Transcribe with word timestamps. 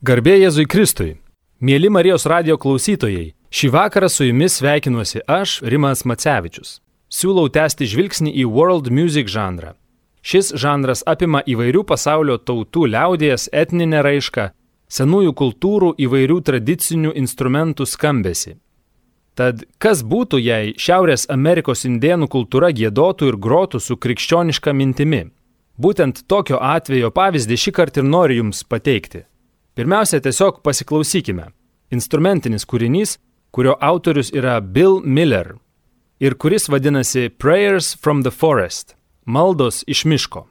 Garbė 0.00 0.38
Jėzui 0.40 0.64
Kristui. 0.64 1.10
Mėly 1.60 1.90
Marijos 1.92 2.22
radio 2.24 2.54
klausytojai, 2.56 3.34
šį 3.52 3.68
vakarą 3.74 4.08
su 4.08 4.24
jumis 4.24 4.54
sveikinuosi 4.56 5.20
aš, 5.28 5.58
Rimas 5.60 6.06
Macevičius. 6.08 6.78
Siūlau 7.12 7.50
tęsti 7.52 7.84
žvilgsnį 7.84 8.32
į 8.40 8.46
world 8.48 8.88
music 8.88 9.28
žanrą. 9.28 9.74
Šis 10.24 10.54
žanras 10.56 11.04
apima 11.04 11.42
įvairių 11.44 11.84
pasaulio 11.84 12.38
tautų 12.40 12.86
liaudės 12.94 13.50
etninę 13.52 14.00
raišką, 14.06 14.46
senųjų 14.88 15.36
kultūrų 15.36 15.92
įvairių 16.00 16.40
tradicinių 16.48 17.12
instrumentų 17.20 17.84
skambesi. 17.84 18.56
Tad 19.36 19.66
kas 19.76 20.00
būtų, 20.00 20.40
jei 20.40 20.72
Šiaurės 20.80 21.28
Amerikos 21.28 21.84
indėnų 21.84 22.32
kultūra 22.32 22.72
gėdotų 22.72 23.34
ir 23.34 23.36
grotų 23.36 23.84
su 23.84 24.00
krikščioniška 24.00 24.72
mintimi? 24.72 25.26
Būtent 25.76 26.24
tokio 26.24 26.56
atvejo 26.56 27.12
pavyzdį 27.12 27.60
šį 27.66 27.76
kartą 27.76 28.00
ir 28.00 28.08
noriu 28.16 28.46
Jums 28.46 28.64
pateikti. 28.64 29.26
Pirmiausia, 29.80 30.18
tiesiog 30.20 30.58
pasiklausykime. 30.60 31.46
Instrumentinis 31.96 32.66
kūrinys, 32.68 33.14
kurio 33.48 33.78
autorius 33.80 34.28
yra 34.36 34.58
Bill 34.60 35.00
Miller 35.00 35.54
ir 36.20 36.36
kuris 36.36 36.68
vadinasi 36.68 37.30
Prayers 37.32 37.94
from 37.96 38.20
the 38.20 38.30
Forest- 38.30 38.94
maldos 39.34 39.80
iš 39.88 40.04
miško. 40.04 40.44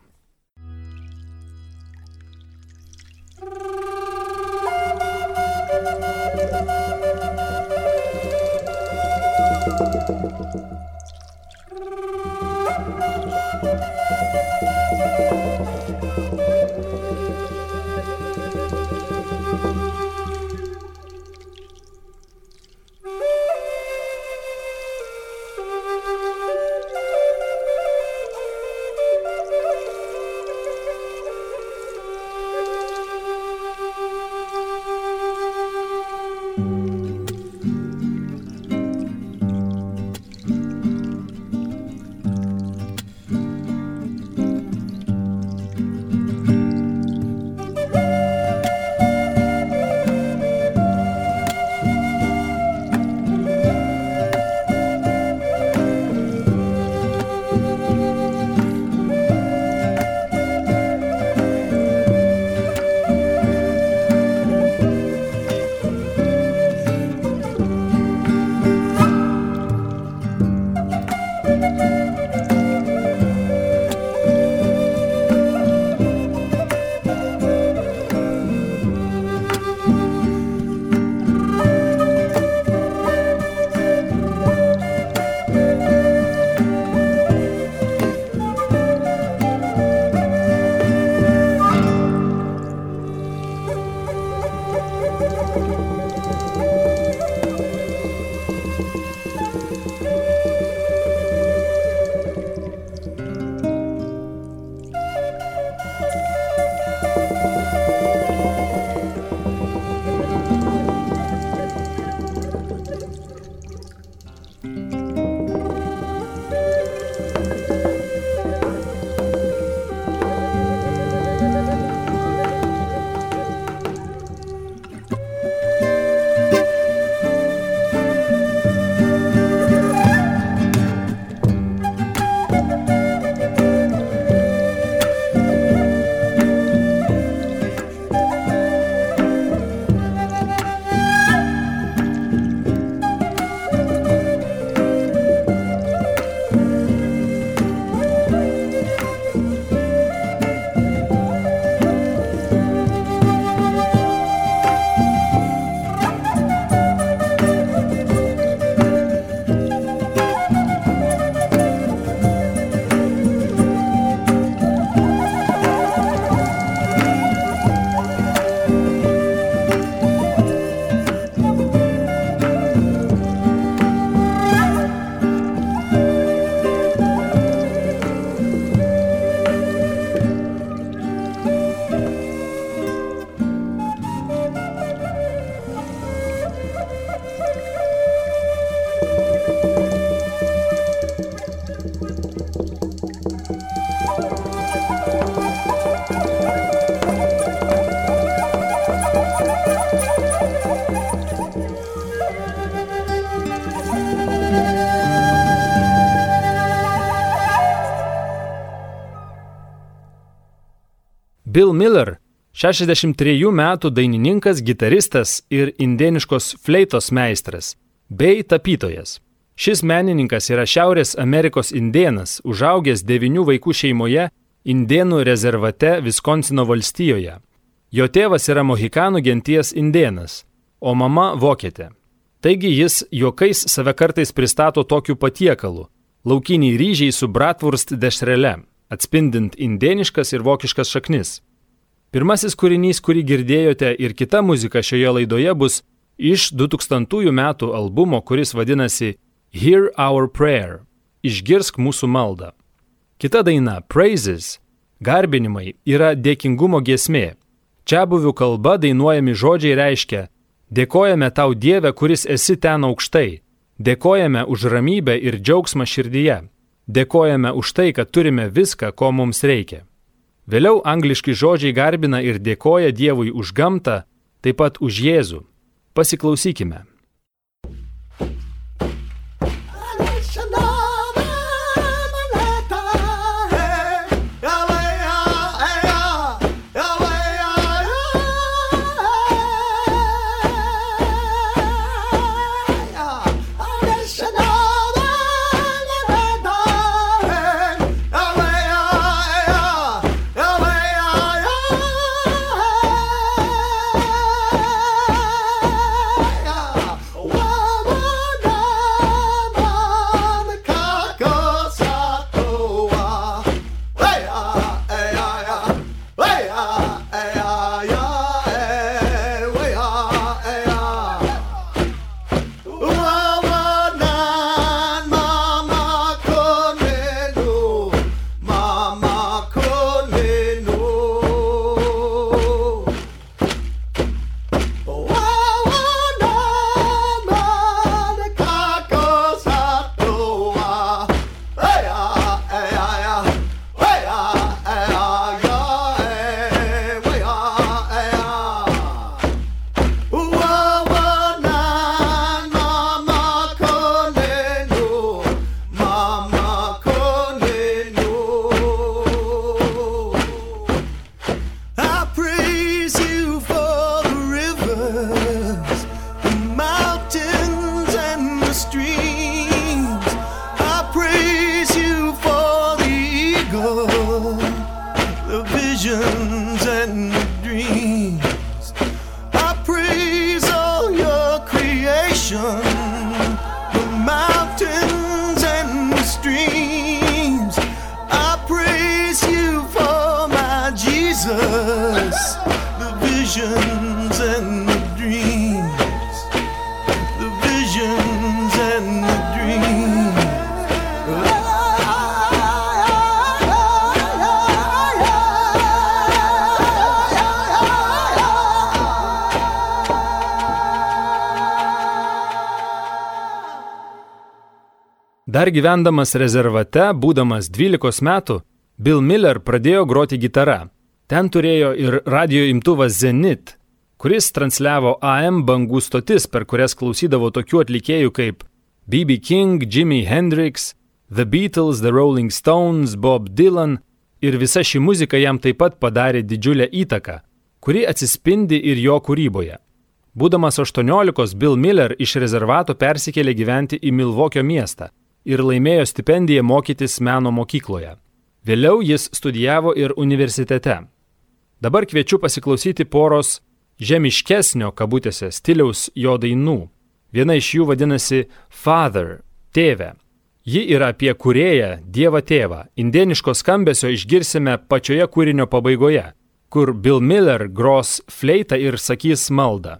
Bill 211.60 211.74
Miller, 211.76 212.14
63 212.56 213.50
metų 213.52 213.90
dainininkas, 213.92 214.62
gitaristas 214.64 215.42
ir 215.52 215.74
indieniškos 215.76 216.54
fleitos 216.64 217.10
meistras, 217.12 217.74
bei 218.08 218.46
tapytojas. 218.48 219.18
Šis 219.60 219.82
menininkas 219.84 220.48
yra 220.54 220.64
Šiaurės 220.64 221.18
Amerikos 221.20 221.74
indienas, 221.76 222.38
užaugęs 222.48 223.04
devinių 223.04 223.44
vaikų 223.50 223.76
šeimoje 223.76 224.30
Indienų 224.64 225.20
rezervate 225.28 225.98
Viskonsino 226.06 226.64
valstijoje. 226.70 227.36
Jo 227.92 228.08
tėvas 228.08 228.48
yra 228.48 228.64
Mohikanų 228.64 229.20
genties 229.28 229.74
indienas, 229.76 230.46
o 230.80 230.96
mama 230.96 231.34
vokietė. 231.36 231.90
Taigi 232.40 232.72
jis 232.72 233.02
juokais 233.12 233.66
save 233.68 233.98
kartais 234.00 234.32
pristato 234.32 234.88
tokiu 234.88 235.20
patiekalu- 235.20 235.90
laukiniai 236.30 236.80
ryžiai 236.80 237.12
su 237.12 237.28
bratwurst 237.28 238.00
dešrele, 238.00 238.64
atspindint 238.90 239.60
indieniškas 239.60 240.34
ir 240.34 240.42
vokiškas 240.42 240.88
šaknis. 240.88 241.42
Pirmasis 242.12 242.56
kūrinys, 242.58 243.02
kurį 243.06 243.24
girdėjote 243.32 243.92
ir 244.02 244.16
kita 244.18 244.42
muzika 244.42 244.82
šioje 244.82 245.12
laidoje 245.20 245.54
bus 245.54 245.82
iš 246.18 246.50
2000 246.58 247.32
metų 247.32 247.74
albumo, 247.76 248.22
kuris 248.22 248.56
vadinasi 248.58 249.18
Hear 249.54 249.92
Our 249.98 250.28
Prayer- 250.28 250.82
Išgirsk 251.30 251.78
mūsų 251.78 252.08
maldą. 252.08 252.52
Kita 253.20 253.44
daina- 253.44 253.82
Praises- 253.94 254.60
garbinimai 255.08 255.76
yra 255.86 256.16
dėkingumo 256.16 256.82
giesmė. 256.82 257.36
Čia 257.86 258.06
buvių 258.06 258.34
kalba 258.34 258.78
dainuojami 258.78 259.34
žodžiai 259.34 259.76
reiškia 259.76 260.28
Dėkojame 260.70 261.32
tau 261.34 261.56
Dieve, 261.58 261.90
kuris 261.98 262.28
esi 262.30 262.54
ten 262.56 262.86
aukštai. 262.86 263.42
Dėkojame 263.82 264.46
už 264.46 264.70
ramybę 264.70 265.16
ir 265.18 265.40
džiaugsmą 265.42 265.86
širdyje. 265.90 266.44
Dėkojame 266.86 267.54
už 267.58 267.74
tai, 267.74 267.90
kad 267.94 268.12
turime 268.14 268.50
viską, 268.54 268.92
ko 268.94 269.10
mums 269.12 269.42
reikia. 269.42 269.89
Vėliau 270.50 270.80
angliški 270.82 271.36
žodžiai 271.38 271.76
garbina 271.78 272.24
ir 272.26 272.40
dėkoja 272.42 272.90
Dievui 272.90 273.30
už 273.30 273.54
gamtą, 273.54 274.02
taip 274.42 274.58
pat 274.58 274.82
už 274.82 274.98
Jėzų. 275.06 275.44
Pasiklausykime. 275.94 276.89
Dar 415.30 415.52
gyvendamas 415.52 416.16
rezervate, 416.16 416.88
būdamas 416.96 417.52
12 417.52 418.02
metų, 418.08 418.42
Bill 418.80 419.04
Miller 419.04 419.44
pradėjo 419.44 419.84
groti 419.86 420.18
gitarą. 420.18 420.70
Ten 421.10 421.26
turėjo 421.34 421.72
ir 421.74 421.96
radio 422.06 422.44
imtuvas 422.46 423.00
Zenit, 423.02 423.56
kuris 423.98 424.28
transliavo 424.30 424.92
AM 425.02 425.40
bangų 425.48 425.80
stotis, 425.82 426.28
per 426.30 426.44
kurias 426.46 426.76
klausydavo 426.78 427.32
tokių 427.34 427.64
atlikėjų 427.64 428.12
kaip 428.14 428.44
B.B. 428.86 429.18
King, 429.18 429.64
Jimi 429.66 430.04
Hendrix, 430.06 430.76
The 431.10 431.26
Beatles, 431.26 431.82
The 431.82 431.90
Rolling 431.96 432.30
Stones, 432.30 432.94
Bob 432.94 433.32
Dylan 433.34 433.80
ir 434.22 434.38
visa 434.38 434.62
ši 434.62 434.84
muzika 434.86 435.18
jam 435.18 435.40
taip 435.42 435.58
pat 435.64 435.80
padarė 435.82 436.22
didžiulę 436.22 436.70
įtaką, 436.84 437.18
kuri 437.58 437.88
atsispindi 437.90 438.62
ir 438.70 438.78
jo 438.78 439.00
kūryboje. 439.02 439.58
Būdamas 440.14 440.62
18, 440.62 441.34
Bill 441.42 441.58
Miller 441.58 441.98
iš 441.98 442.20
rezervato 442.22 442.78
persikėlė 442.78 443.34
gyventi 443.34 443.82
į 443.82 443.96
Milvokio 443.98 444.46
miestą 444.46 444.92
ir 445.26 445.42
laimėjo 445.42 445.90
stipendiją 445.90 446.46
mokytis 446.46 447.02
meno 447.02 447.34
mokykloje. 447.34 447.98
Vėliau 448.46 448.86
jis 448.86 449.10
studijavo 449.10 449.74
ir 449.74 449.98
universitete. 449.98 450.80
Dabar 451.62 451.86
kviečiu 451.86 452.22
pasiklausyti 452.24 452.86
poros 452.88 453.42
žemiškesnio 453.84 454.72
kabutėse 454.72 455.28
stiliaus 455.36 455.90
jo 455.96 456.14
dainų. 456.16 456.70
Viena 457.12 457.36
iš 457.36 457.50
jų 457.58 457.66
vadinasi 457.68 458.28
Father- 458.50 459.20
tėvė. 459.56 459.94
Ji 460.46 460.62
yra 460.72 460.94
apie 460.94 461.14
kurėją 461.14 461.84
Dievą 461.84 462.22
tėvą. 462.22 462.68
Indieniško 462.78 463.34
skambesio 463.36 463.90
išgirsime 463.92 464.58
pačioje 464.70 465.06
kūrinio 465.08 465.48
pabaigoje, 465.48 466.14
kur 466.50 466.74
Bill 466.74 467.02
Miller 467.02 467.48
gros 467.48 468.02
fleitą 468.08 468.56
ir 468.58 468.78
sakys 468.78 469.30
maldą. 469.30 469.80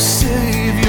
save 0.00 0.78
you. 0.78 0.87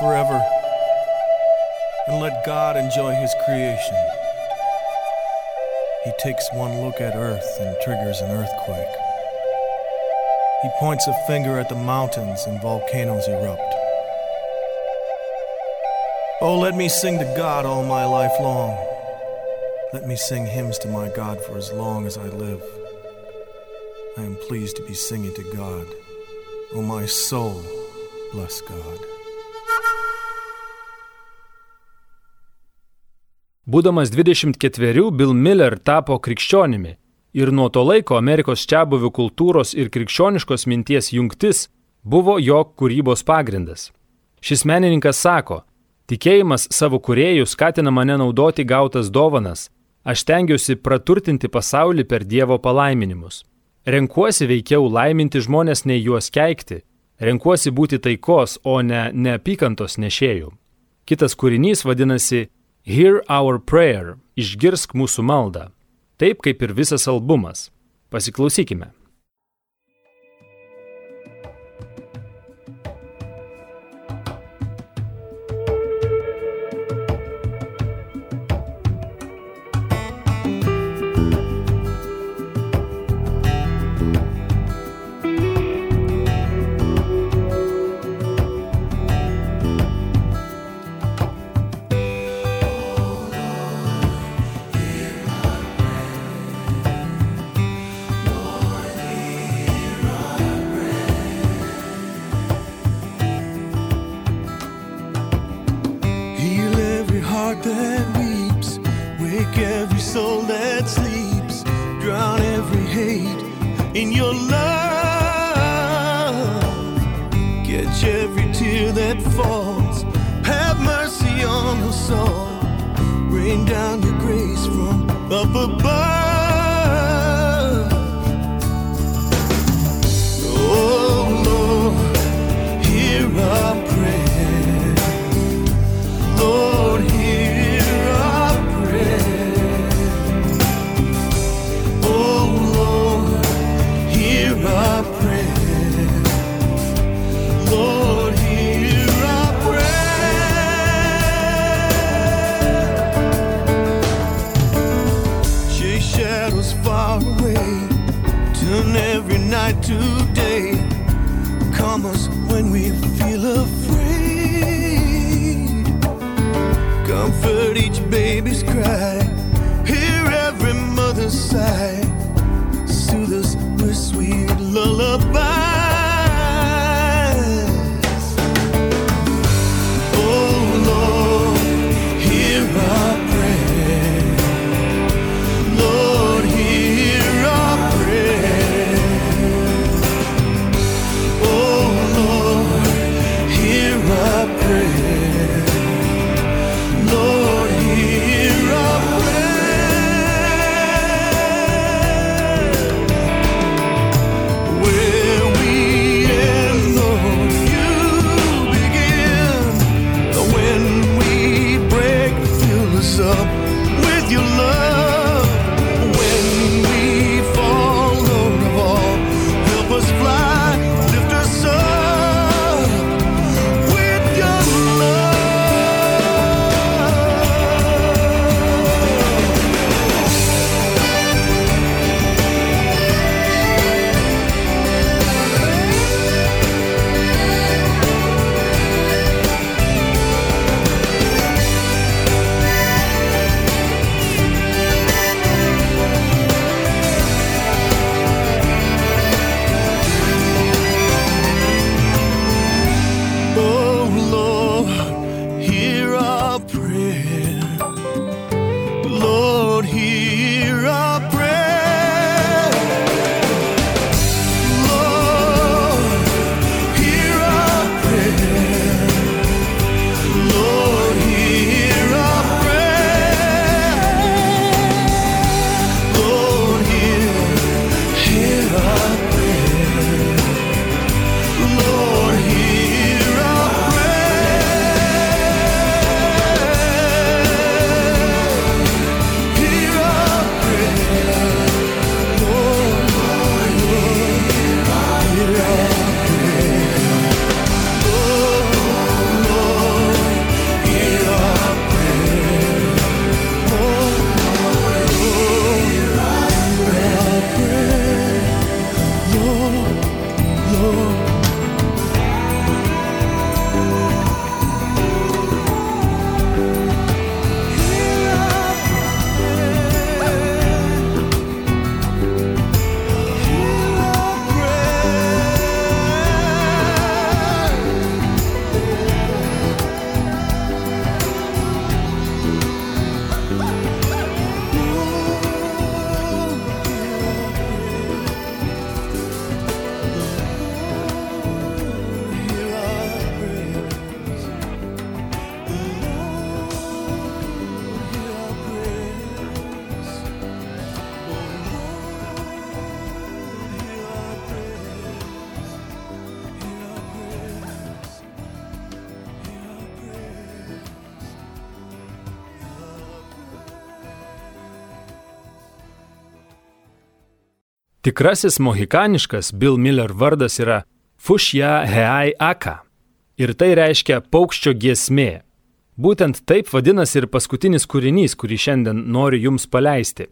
Forever. 0.00 0.40
And 2.08 2.20
let 2.20 2.44
God 2.44 2.76
enjoy 2.76 3.14
his 3.14 3.34
creation. 3.44 3.96
He 6.04 6.12
takes 6.18 6.48
one 6.52 6.80
look 6.80 7.00
at 7.00 7.14
earth 7.14 7.58
and 7.60 7.76
triggers 7.82 8.20
an 8.20 8.30
earthquake. 8.30 8.94
He 10.62 10.70
points 10.80 11.06
a 11.06 11.26
finger 11.26 11.58
at 11.58 11.68
the 11.68 11.76
mountains 11.76 12.44
and 12.46 12.60
volcanoes 12.60 13.28
erupt. 13.28 13.74
Oh, 16.40 16.58
let 16.58 16.74
me 16.74 16.88
sing 16.88 17.18
to 17.18 17.34
God 17.36 17.66
all 17.66 17.84
my 17.84 18.04
life 18.04 18.32
long. 18.40 18.76
Let 19.92 20.08
me 20.08 20.16
sing 20.16 20.46
hymns 20.46 20.78
to 20.78 20.88
my 20.88 21.08
God 21.08 21.40
for 21.44 21.56
as 21.56 21.70
long 21.70 22.06
as 22.06 22.16
I 22.16 22.24
live. 22.24 22.62
I 24.18 24.22
am 24.22 24.36
pleased 24.36 24.76
to 24.76 24.82
be 24.82 24.94
singing 24.94 25.34
to 25.34 25.42
God. 25.54 25.86
Oh, 26.74 26.82
my 26.82 27.06
soul, 27.06 27.62
bless 28.32 28.60
God. 28.60 28.98
Būdamas 33.72 34.10
24, 34.10 35.10
Bill 35.16 35.32
Miller 35.32 35.78
tapo 35.78 36.18
krikščionimi 36.18 36.96
ir 37.32 37.52
nuo 37.52 37.68
to 37.72 37.84
laiko 37.86 38.18
Amerikos 38.18 38.66
čiabuvių 38.68 39.10
kultūros 39.16 39.72
ir 39.78 39.88
krikščioniškos 39.94 40.66
minties 40.68 41.12
jungtis 41.14 41.68
buvo 42.02 42.36
jo 42.42 42.58
kūrybos 42.76 43.24
pagrindas. 43.24 43.90
Šis 44.42 44.66
menininkas 44.68 45.20
sako, 45.22 45.62
tikėjimas 46.10 46.66
savo 46.74 46.98
kuriejų 46.98 47.46
skatina 47.46 47.94
mane 47.94 48.18
naudoti 48.20 48.66
gautas 48.66 49.08
dovanas, 49.14 49.70
aš 50.04 50.26
tengiuosi 50.26 50.76
praturtinti 50.76 51.48
pasaulį 51.48 52.04
per 52.10 52.26
Dievo 52.26 52.58
palaiminimus. 52.58 53.44
Renkuosi 53.86 54.46
veikiau 54.50 54.90
laiminti 54.90 55.40
žmonės 55.42 55.86
nei 55.86 56.02
juos 56.02 56.28
keikti, 56.34 56.82
renkuosi 57.22 57.70
būti 57.70 58.00
taikos, 58.02 58.58
o 58.64 58.80
ne 58.82 59.10
neapykantos 59.14 59.98
nešėjų. 60.02 60.50
Kitas 61.06 61.36
kūrinys 61.38 61.84
vadinasi 61.86 62.48
Hear 62.86 63.22
Our 63.30 63.58
Prayer- 63.58 64.18
išgirsk 64.42 64.94
mūsų 64.94 65.22
maldą. 65.22 65.70
Taip 66.18 66.42
kaip 66.42 66.62
ir 66.62 66.74
visas 66.74 67.06
albumas. 67.08 67.70
Pasiklausykime. 68.10 68.92
Tikrasis 368.02 368.58
mohikaniškas 368.58 369.52
Bill 369.52 369.76
Miller 369.76 370.10
vardas 370.12 370.58
yra 370.58 370.82
Fushia 371.18 371.84
Heai 371.86 372.32
Aka. 372.38 372.80
Ir 373.38 373.52
tai 373.54 373.76
reiškia 373.78 374.18
paukščio 374.26 374.72
giesmė. 374.74 375.44
Būtent 375.94 376.40
taip 376.42 376.72
vadinasi 376.74 377.20
ir 377.20 377.28
paskutinis 377.30 377.86
kūrinys, 377.86 378.34
kurį 378.34 378.58
šiandien 378.64 379.04
noriu 379.14 379.44
jums 379.46 379.68
paleisti. 379.70 380.26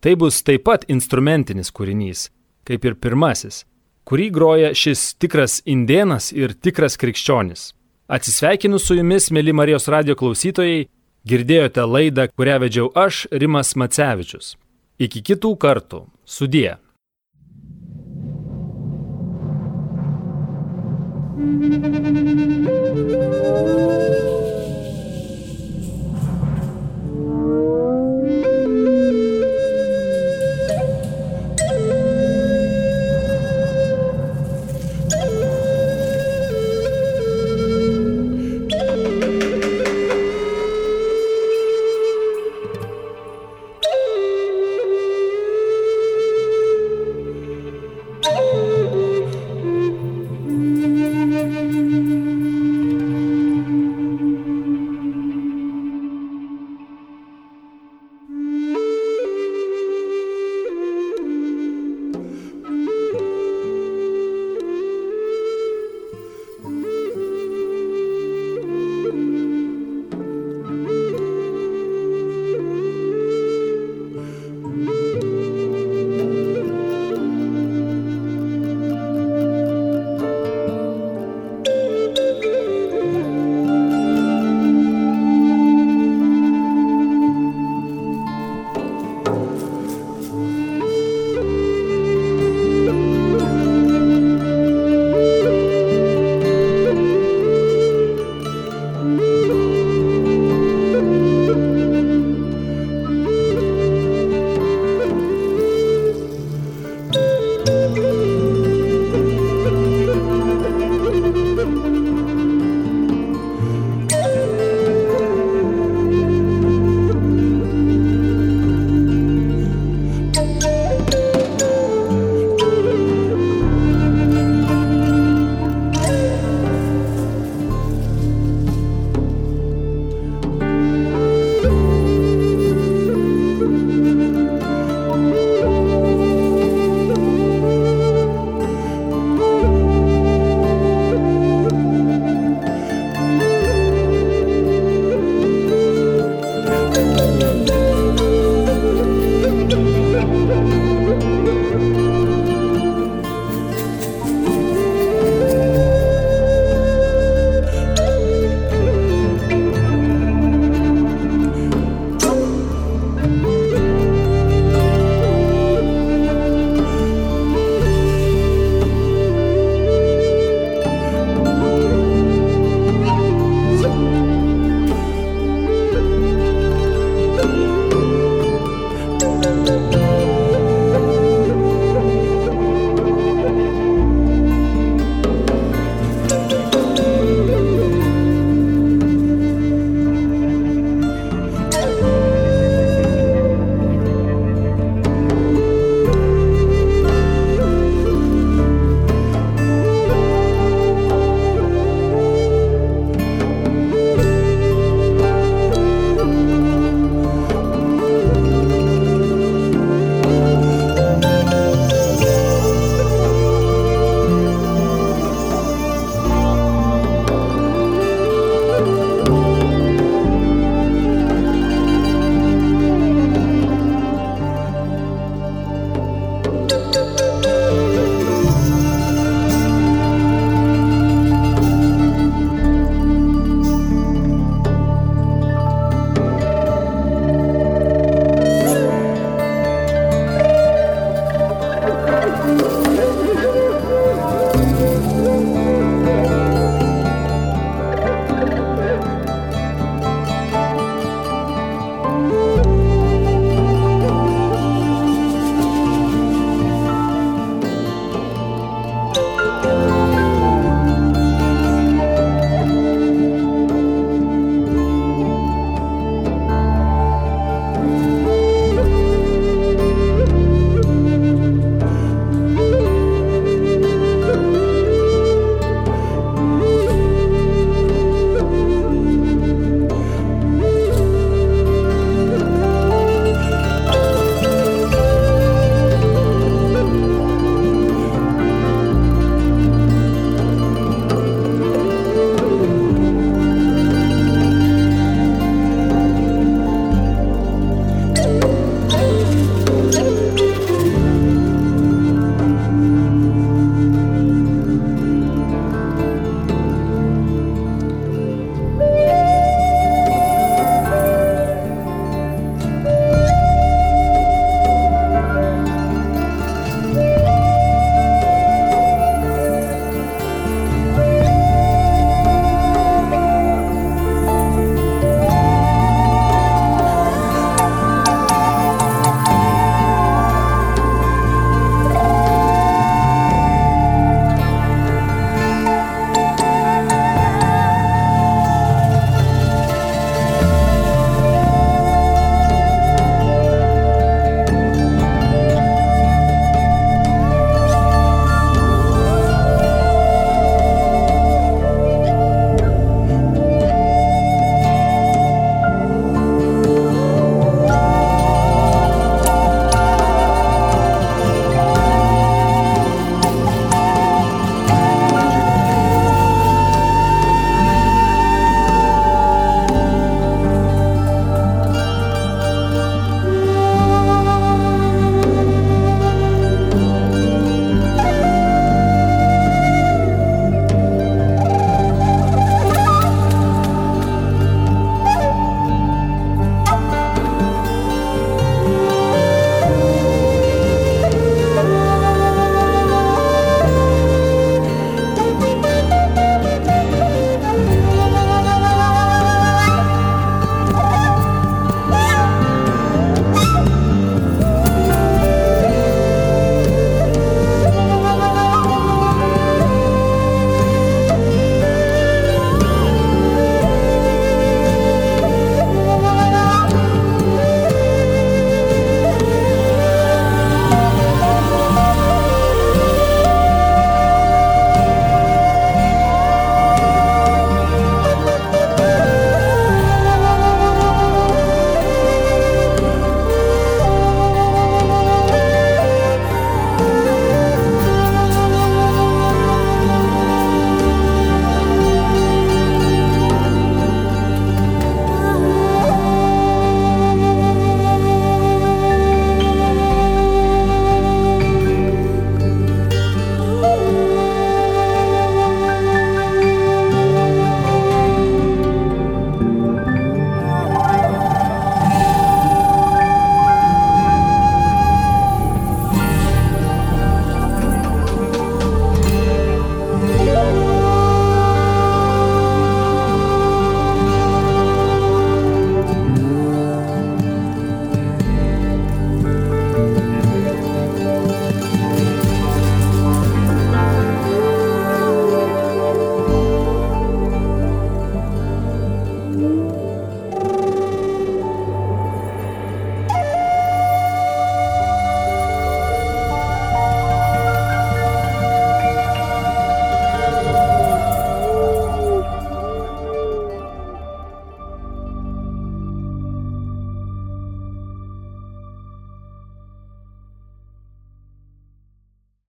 Tai 0.00 0.16
bus 0.16 0.40
taip 0.40 0.64
pat 0.64 0.88
instrumentinis 0.88 1.68
kūrinys, 1.68 2.30
kaip 2.64 2.88
ir 2.88 2.96
pirmasis, 2.96 3.66
kurį 4.08 4.32
groja 4.32 4.72
šis 4.72 5.12
tikras 5.20 5.60
indienas 5.68 6.32
ir 6.32 6.56
tikras 6.56 6.96
krikščionis. 6.96 7.74
Atsisveikinu 8.08 8.80
su 8.80 8.96
jumis, 8.96 9.28
mėly 9.28 9.52
Marijos 9.52 9.92
radio 9.92 10.16
klausytojai, 10.16 10.86
girdėjote 11.28 11.84
laidą, 11.84 12.30
kurią 12.32 12.62
vedžiau 12.64 12.92
aš, 12.96 13.26
Rimas 13.28 13.76
Macevičius. 13.76 14.54
Iki 14.96 15.28
kitų 15.28 15.58
kartų. 15.60 16.06
Sudie. 16.24 16.80
Thank 21.40 21.62
you. 23.14 24.49